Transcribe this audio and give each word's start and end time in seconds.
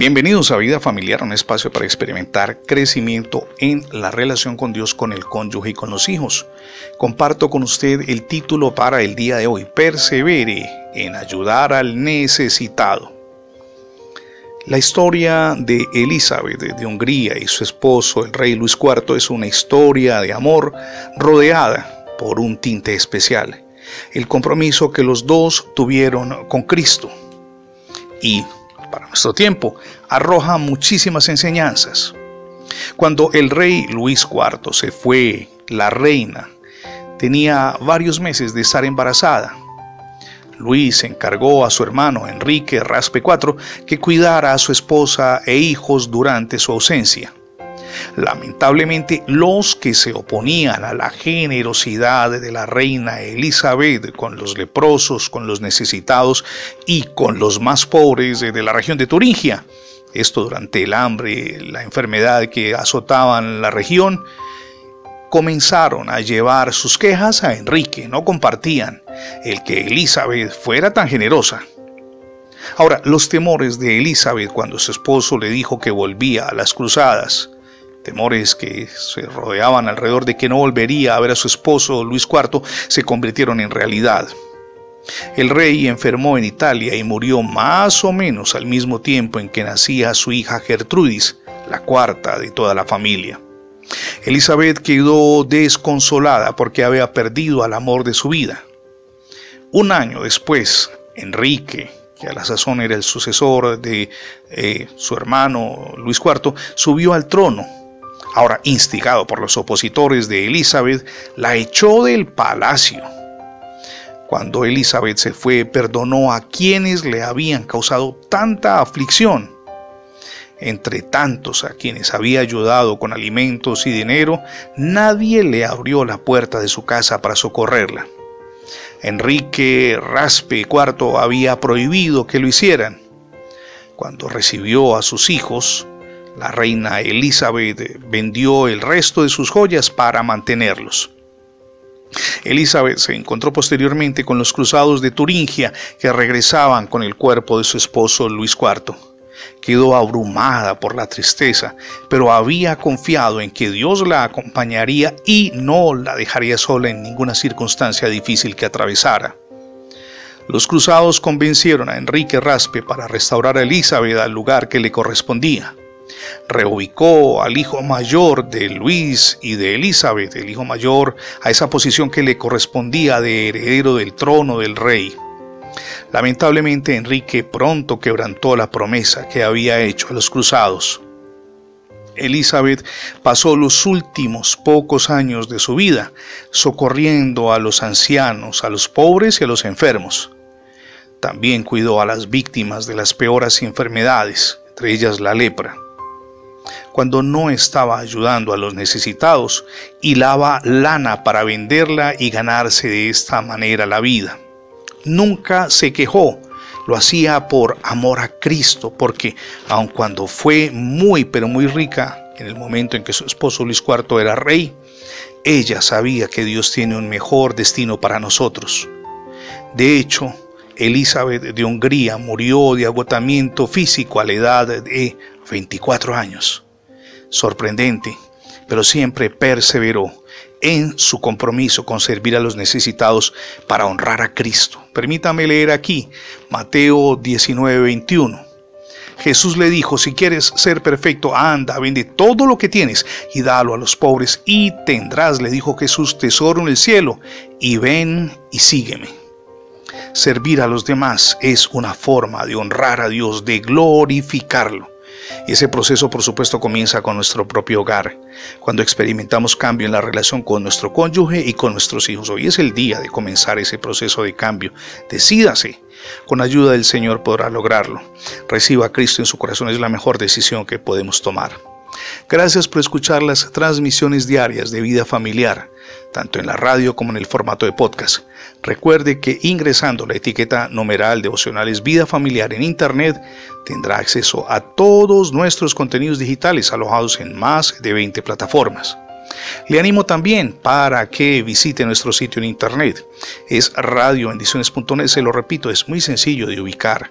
Bienvenidos 0.00 0.50
a 0.50 0.56
Vida 0.56 0.80
Familiar, 0.80 1.22
un 1.22 1.34
espacio 1.34 1.70
para 1.70 1.84
experimentar 1.84 2.62
crecimiento 2.62 3.46
en 3.58 3.84
la 3.92 4.10
relación 4.10 4.56
con 4.56 4.72
Dios, 4.72 4.94
con 4.94 5.12
el 5.12 5.26
cónyuge 5.26 5.68
y 5.68 5.74
con 5.74 5.90
los 5.90 6.08
hijos. 6.08 6.46
Comparto 6.96 7.50
con 7.50 7.62
usted 7.62 8.08
el 8.08 8.22
título 8.22 8.74
para 8.74 9.02
el 9.02 9.14
día 9.14 9.36
de 9.36 9.46
hoy, 9.46 9.66
Persevere 9.66 10.66
en 10.94 11.14
ayudar 11.14 11.74
al 11.74 12.02
necesitado. 12.02 13.12
La 14.64 14.78
historia 14.78 15.54
de 15.58 15.86
Elizabeth 15.92 16.60
de 16.60 16.86
Hungría 16.86 17.36
y 17.36 17.46
su 17.46 17.62
esposo, 17.62 18.24
el 18.24 18.32
rey 18.32 18.54
Luis 18.54 18.78
IV, 18.80 19.16
es 19.18 19.28
una 19.28 19.48
historia 19.48 20.22
de 20.22 20.32
amor 20.32 20.72
rodeada 21.18 22.06
por 22.18 22.40
un 22.40 22.56
tinte 22.56 22.94
especial, 22.94 23.62
el 24.14 24.26
compromiso 24.26 24.92
que 24.92 25.02
los 25.02 25.26
dos 25.26 25.68
tuvieron 25.76 26.48
con 26.48 26.62
Cristo. 26.62 27.10
Y 28.22 28.42
para 28.90 29.06
nuestro 29.08 29.32
tiempo, 29.32 29.76
arroja 30.08 30.58
muchísimas 30.58 31.28
enseñanzas. 31.28 32.14
Cuando 32.96 33.30
el 33.32 33.50
rey 33.50 33.86
Luis 33.88 34.26
IV 34.30 34.72
se 34.72 34.92
fue, 34.92 35.48
la 35.68 35.90
reina 35.90 36.48
tenía 37.18 37.76
varios 37.80 38.20
meses 38.20 38.54
de 38.54 38.62
estar 38.62 38.84
embarazada. 38.84 39.54
Luis 40.58 41.04
encargó 41.04 41.64
a 41.64 41.70
su 41.70 41.82
hermano 41.82 42.28
Enrique 42.28 42.80
Raspe 42.80 43.22
IV 43.24 43.56
que 43.86 43.98
cuidara 43.98 44.52
a 44.52 44.58
su 44.58 44.72
esposa 44.72 45.40
e 45.46 45.56
hijos 45.56 46.10
durante 46.10 46.58
su 46.58 46.72
ausencia. 46.72 47.32
Lamentablemente, 48.16 49.22
los 49.26 49.76
que 49.76 49.94
se 49.94 50.12
oponían 50.12 50.84
a 50.84 50.94
la 50.94 51.10
generosidad 51.10 52.30
de 52.30 52.52
la 52.52 52.66
reina 52.66 53.20
Elizabeth 53.20 54.12
con 54.12 54.36
los 54.36 54.56
leprosos, 54.56 55.30
con 55.30 55.46
los 55.46 55.60
necesitados 55.60 56.44
y 56.86 57.04
con 57.14 57.38
los 57.38 57.60
más 57.60 57.86
pobres 57.86 58.40
de 58.40 58.62
la 58.62 58.72
región 58.72 58.98
de 58.98 59.06
Turingia, 59.06 59.64
esto 60.12 60.42
durante 60.42 60.82
el 60.82 60.94
hambre, 60.94 61.60
la 61.60 61.82
enfermedad 61.82 62.48
que 62.48 62.74
azotaban 62.74 63.60
la 63.60 63.70
región, 63.70 64.24
comenzaron 65.30 66.10
a 66.10 66.20
llevar 66.20 66.72
sus 66.72 66.98
quejas 66.98 67.44
a 67.44 67.54
Enrique, 67.54 68.08
no 68.08 68.24
compartían 68.24 69.02
el 69.44 69.62
que 69.62 69.86
Elizabeth 69.86 70.52
fuera 70.52 70.92
tan 70.92 71.08
generosa. 71.08 71.62
Ahora, 72.76 73.00
los 73.04 73.28
temores 73.28 73.78
de 73.78 73.98
Elizabeth 73.98 74.50
cuando 74.52 74.78
su 74.78 74.90
esposo 74.90 75.38
le 75.38 75.48
dijo 75.48 75.78
que 75.78 75.90
volvía 75.90 76.46
a 76.46 76.54
las 76.54 76.74
cruzadas, 76.74 77.50
temores 78.02 78.54
que 78.54 78.88
se 78.88 79.22
rodeaban 79.22 79.88
alrededor 79.88 80.24
de 80.24 80.36
que 80.36 80.48
no 80.48 80.56
volvería 80.56 81.16
a 81.16 81.20
ver 81.20 81.32
a 81.32 81.36
su 81.36 81.48
esposo 81.48 82.04
Luis 82.04 82.26
IV, 82.30 82.62
se 82.88 83.02
convirtieron 83.02 83.60
en 83.60 83.70
realidad. 83.70 84.28
El 85.36 85.50
rey 85.50 85.86
enfermó 85.88 86.36
en 86.36 86.44
Italia 86.44 86.94
y 86.94 87.02
murió 87.02 87.42
más 87.42 88.04
o 88.04 88.12
menos 88.12 88.54
al 88.54 88.66
mismo 88.66 89.00
tiempo 89.00 89.40
en 89.40 89.48
que 89.48 89.64
nacía 89.64 90.14
su 90.14 90.32
hija 90.32 90.60
Gertrudis, 90.60 91.38
la 91.70 91.80
cuarta 91.80 92.38
de 92.38 92.50
toda 92.50 92.74
la 92.74 92.84
familia. 92.84 93.40
Elizabeth 94.24 94.78
quedó 94.78 95.44
desconsolada 95.44 96.54
porque 96.54 96.84
había 96.84 97.12
perdido 97.12 97.64
al 97.64 97.72
amor 97.72 98.04
de 98.04 98.14
su 98.14 98.28
vida. 98.28 98.62
Un 99.72 99.92
año 99.92 100.22
después, 100.22 100.90
Enrique, 101.16 101.90
que 102.20 102.28
a 102.28 102.32
la 102.32 102.44
sazón 102.44 102.80
era 102.80 102.94
el 102.94 103.02
sucesor 103.02 103.80
de 103.80 104.10
eh, 104.50 104.86
su 104.96 105.14
hermano 105.14 105.94
Luis 105.96 106.20
IV, 106.22 106.54
subió 106.74 107.14
al 107.14 107.26
trono 107.26 107.79
ahora 108.34 108.60
instigado 108.64 109.26
por 109.26 109.40
los 109.40 109.56
opositores 109.56 110.28
de 110.28 110.46
Elizabeth, 110.46 111.06
la 111.36 111.56
echó 111.56 112.04
del 112.04 112.26
palacio. 112.26 113.02
Cuando 114.28 114.64
Elizabeth 114.64 115.18
se 115.18 115.32
fue, 115.32 115.64
perdonó 115.64 116.32
a 116.32 116.40
quienes 116.48 117.04
le 117.04 117.22
habían 117.22 117.64
causado 117.64 118.14
tanta 118.28 118.80
aflicción. 118.80 119.50
Entre 120.60 121.02
tantos 121.02 121.64
a 121.64 121.70
quienes 121.70 122.14
había 122.14 122.40
ayudado 122.40 122.98
con 122.98 123.12
alimentos 123.12 123.86
y 123.86 123.90
dinero, 123.90 124.40
nadie 124.76 125.42
le 125.42 125.64
abrió 125.64 126.04
la 126.04 126.18
puerta 126.18 126.60
de 126.60 126.68
su 126.68 126.84
casa 126.84 127.22
para 127.22 127.34
socorrerla. 127.34 128.06
Enrique 129.02 129.98
Raspe 130.00 130.60
IV 130.60 131.18
había 131.18 131.58
prohibido 131.58 132.26
que 132.26 132.38
lo 132.38 132.46
hicieran. 132.46 133.00
Cuando 133.96 134.28
recibió 134.28 134.96
a 134.96 135.02
sus 135.02 135.30
hijos, 135.30 135.86
la 136.40 136.50
reina 136.50 137.00
Elizabeth 137.00 138.00
vendió 138.08 138.66
el 138.66 138.80
resto 138.80 139.22
de 139.22 139.28
sus 139.28 139.50
joyas 139.50 139.90
para 139.90 140.22
mantenerlos. 140.22 141.10
Elizabeth 142.44 142.96
se 142.96 143.14
encontró 143.14 143.52
posteriormente 143.52 144.24
con 144.24 144.38
los 144.38 144.54
cruzados 144.54 145.02
de 145.02 145.10
Turingia 145.10 145.72
que 146.00 146.10
regresaban 146.10 146.86
con 146.86 147.02
el 147.02 147.14
cuerpo 147.14 147.58
de 147.58 147.64
su 147.64 147.76
esposo 147.76 148.26
Luis 148.28 148.56
IV. 148.58 148.96
Quedó 149.60 149.94
abrumada 149.94 150.80
por 150.80 150.96
la 150.96 151.06
tristeza, 151.06 151.76
pero 152.08 152.32
había 152.32 152.76
confiado 152.76 153.42
en 153.42 153.50
que 153.50 153.70
Dios 153.70 154.06
la 154.08 154.24
acompañaría 154.24 155.14
y 155.26 155.52
no 155.54 155.94
la 155.94 156.16
dejaría 156.16 156.56
sola 156.56 156.88
en 156.88 157.02
ninguna 157.02 157.34
circunstancia 157.34 158.08
difícil 158.08 158.56
que 158.56 158.64
atravesara. 158.64 159.36
Los 160.48 160.66
cruzados 160.66 161.20
convencieron 161.20 161.90
a 161.90 161.98
Enrique 161.98 162.40
Raspe 162.40 162.82
para 162.82 163.06
restaurar 163.06 163.58
a 163.58 163.62
Elizabeth 163.62 164.16
al 164.16 164.32
lugar 164.32 164.70
que 164.70 164.80
le 164.80 164.90
correspondía 164.90 165.74
reubicó 166.48 167.42
al 167.42 167.56
hijo 167.56 167.82
mayor 167.82 168.48
de 168.50 168.68
Luis 168.68 169.38
y 169.42 169.54
de 169.54 169.74
Elizabeth, 169.76 170.36
el 170.36 170.50
hijo 170.50 170.64
mayor, 170.64 171.16
a 171.42 171.50
esa 171.50 171.70
posición 171.70 172.10
que 172.10 172.22
le 172.22 172.36
correspondía 172.36 173.20
de 173.20 173.48
heredero 173.48 173.96
del 173.96 174.14
trono 174.14 174.58
del 174.58 174.76
rey. 174.76 175.14
Lamentablemente 176.12 176.96
Enrique 176.96 177.44
pronto 177.44 178.00
quebrantó 178.00 178.56
la 178.56 178.70
promesa 178.70 179.28
que 179.28 179.44
había 179.44 179.80
hecho 179.80 180.08
a 180.10 180.14
los 180.14 180.28
cruzados. 180.28 181.00
Elizabeth 182.16 182.84
pasó 183.22 183.56
los 183.56 183.86
últimos 183.86 184.56
pocos 184.56 185.08
años 185.10 185.48
de 185.48 185.58
su 185.58 185.76
vida 185.76 186.12
socorriendo 186.50 187.52
a 187.52 187.58
los 187.58 187.82
ancianos, 187.82 188.64
a 188.64 188.70
los 188.70 188.88
pobres 188.88 189.40
y 189.40 189.44
a 189.44 189.46
los 189.46 189.64
enfermos. 189.64 190.30
También 191.20 191.62
cuidó 191.62 192.00
a 192.00 192.06
las 192.06 192.28
víctimas 192.28 192.86
de 192.86 192.96
las 192.96 193.14
peores 193.14 193.62
enfermedades, 193.62 194.58
entre 194.70 194.92
ellas 194.92 195.20
la 195.20 195.34
lepra 195.34 195.76
cuando 196.92 197.22
no 197.22 197.50
estaba 197.50 197.98
ayudando 197.98 198.52
a 198.52 198.56
los 198.56 198.74
necesitados, 198.74 199.64
hilaba 200.00 200.60
lana 200.64 201.24
para 201.24 201.44
venderla 201.44 202.14
y 202.18 202.30
ganarse 202.30 202.88
de 202.88 203.08
esta 203.08 203.42
manera 203.42 203.86
la 203.86 204.00
vida. 204.00 204.38
Nunca 205.04 205.70
se 205.70 205.92
quejó, 205.92 206.38
lo 206.86 206.96
hacía 206.96 207.48
por 207.48 207.78
amor 207.82 208.20
a 208.20 208.28
Cristo, 208.28 208.92
porque 208.96 209.34
aun 209.68 209.88
cuando 209.88 210.26
fue 210.26 210.70
muy 210.72 211.24
pero 211.24 211.48
muy 211.48 211.66
rica 211.66 212.32
en 212.38 212.46
el 212.46 212.56
momento 212.56 212.96
en 212.96 213.04
que 213.04 213.12
su 213.12 213.24
esposo 213.24 213.64
Luis 213.64 213.82
IV 213.86 214.20
era 214.20 214.34
rey, 214.34 214.72
ella 215.44 215.80
sabía 215.80 216.28
que 216.28 216.44
Dios 216.44 216.72
tiene 216.72 216.96
un 216.96 217.08
mejor 217.08 217.54
destino 217.54 218.00
para 218.00 218.20
nosotros. 218.20 218.88
De 219.74 219.98
hecho, 219.98 220.34
Elizabeth 220.76 221.42
de 221.42 221.64
Hungría 221.64 222.16
murió 222.16 222.74
de 222.74 222.86
agotamiento 222.86 223.66
físico 223.66 224.20
a 224.20 224.24
la 224.24 224.32
edad 224.32 224.82
de 224.82 225.16
24 225.50 226.14
años 226.14 226.64
sorprendente, 227.30 228.16
pero 228.68 228.84
siempre 228.84 229.30
perseveró 229.30 230.12
en 230.60 230.98
su 230.98 231.20
compromiso 231.20 231.86
con 231.86 232.00
servir 232.00 232.36
a 232.36 232.40
los 232.40 232.56
necesitados 232.56 233.32
para 233.66 233.86
honrar 233.86 234.20
a 234.20 234.34
Cristo. 234.34 234.82
Permítame 234.92 235.46
leer 235.46 235.70
aquí 235.70 236.10
Mateo 236.50 237.16
19, 237.16 237.80
21. 237.80 238.50
Jesús 239.18 239.56
le 239.58 239.68
dijo, 239.68 239.98
si 239.98 240.14
quieres 240.14 240.52
ser 240.56 240.82
perfecto, 240.82 241.36
anda, 241.36 241.78
vende 241.78 242.04
todo 242.04 242.46
lo 242.46 242.56
que 242.56 242.70
tienes 242.70 243.04
y 243.34 243.42
dalo 243.42 243.74
a 243.74 243.78
los 243.78 243.94
pobres 243.94 244.42
y 244.46 244.72
tendrás, 244.86 245.42
le 245.42 245.50
dijo 245.50 245.76
Jesús, 245.76 246.16
tesoro 246.16 246.62
en 246.62 246.68
el 246.68 246.76
cielo, 246.76 247.20
y 247.58 247.76
ven 247.76 248.32
y 248.50 248.58
sígueme. 248.58 249.08
Servir 250.14 250.62
a 250.62 250.66
los 250.66 250.86
demás 250.86 251.36
es 251.42 251.68
una 251.68 251.92
forma 251.92 252.46
de 252.46 252.56
honrar 252.56 253.02
a 253.02 253.10
Dios, 253.10 253.44
de 253.44 253.60
glorificarlo. 253.60 254.89
Y 255.46 255.52
ese 255.52 255.68
proceso, 255.68 256.10
por 256.10 256.22
supuesto, 256.22 256.60
comienza 256.60 257.02
con 257.02 257.16
nuestro 257.16 257.46
propio 257.46 257.82
hogar, 257.82 258.16
cuando 258.60 258.82
experimentamos 258.82 259.56
cambio 259.56 259.86
en 259.86 259.92
la 259.92 260.00
relación 260.00 260.42
con 260.42 260.62
nuestro 260.62 260.92
cónyuge 260.92 261.40
y 261.40 261.54
con 261.54 261.72
nuestros 261.72 262.08
hijos. 262.08 262.30
Hoy 262.30 262.46
es 262.46 262.58
el 262.58 262.72
día 262.72 263.00
de 263.00 263.08
comenzar 263.08 263.58
ese 263.58 263.78
proceso 263.78 264.22
de 264.22 264.34
cambio. 264.34 264.72
Decídase. 265.10 265.80
Con 266.26 266.40
ayuda 266.40 266.72
del 266.72 266.84
Señor 266.84 267.22
podrá 267.22 267.50
lograrlo. 267.50 268.00
Reciba 268.48 268.86
a 268.86 268.92
Cristo 268.92 269.20
en 269.20 269.26
su 269.26 269.36
corazón. 269.36 269.68
Es 269.68 269.78
la 269.78 269.88
mejor 269.88 270.16
decisión 270.16 270.64
que 270.64 270.78
podemos 270.78 271.20
tomar. 271.20 271.69
Gracias 272.30 272.68
por 272.68 272.78
escuchar 272.78 273.24
las 273.24 273.50
transmisiones 273.50 274.28
diarias 274.28 274.70
de 274.70 274.80
vida 274.80 275.04
familiar, 275.04 275.68
tanto 276.12 276.38
en 276.38 276.46
la 276.46 276.52
radio 276.52 276.94
como 276.94 277.10
en 277.10 277.16
el 277.16 277.26
formato 277.26 277.66
de 277.66 277.72
podcast. 277.72 278.18
Recuerde 278.62 279.18
que 279.18 279.40
ingresando 279.42 280.06
la 280.06 280.14
etiqueta 280.14 280.68
numeral 280.68 281.22
devocionales 281.22 281.82
vida 281.82 282.06
familiar 282.06 282.52
en 282.52 282.62
Internet 282.62 283.20
tendrá 283.66 283.96
acceso 283.96 284.48
a 284.48 284.60
todos 284.60 285.32
nuestros 285.32 285.74
contenidos 285.74 286.20
digitales 286.20 286.72
alojados 286.72 287.18
en 287.18 287.36
más 287.36 287.82
de 287.82 287.94
20 287.94 288.22
plataformas. 288.22 288.96
Le 289.68 289.80
animo 289.80 290.06
también 290.06 290.52
para 290.52 291.10
que 291.10 291.42
visite 291.42 291.84
nuestro 291.84 292.12
sitio 292.12 292.40
en 292.40 292.48
internet. 292.48 293.04
Es 293.48 293.72
radiobendiciones.net, 293.74 295.08
se 295.08 295.22
lo 295.22 295.32
repito, 295.32 295.68
es 295.68 295.88
muy 295.88 296.00
sencillo 296.00 296.46
de 296.46 296.60
ubicar 296.60 297.10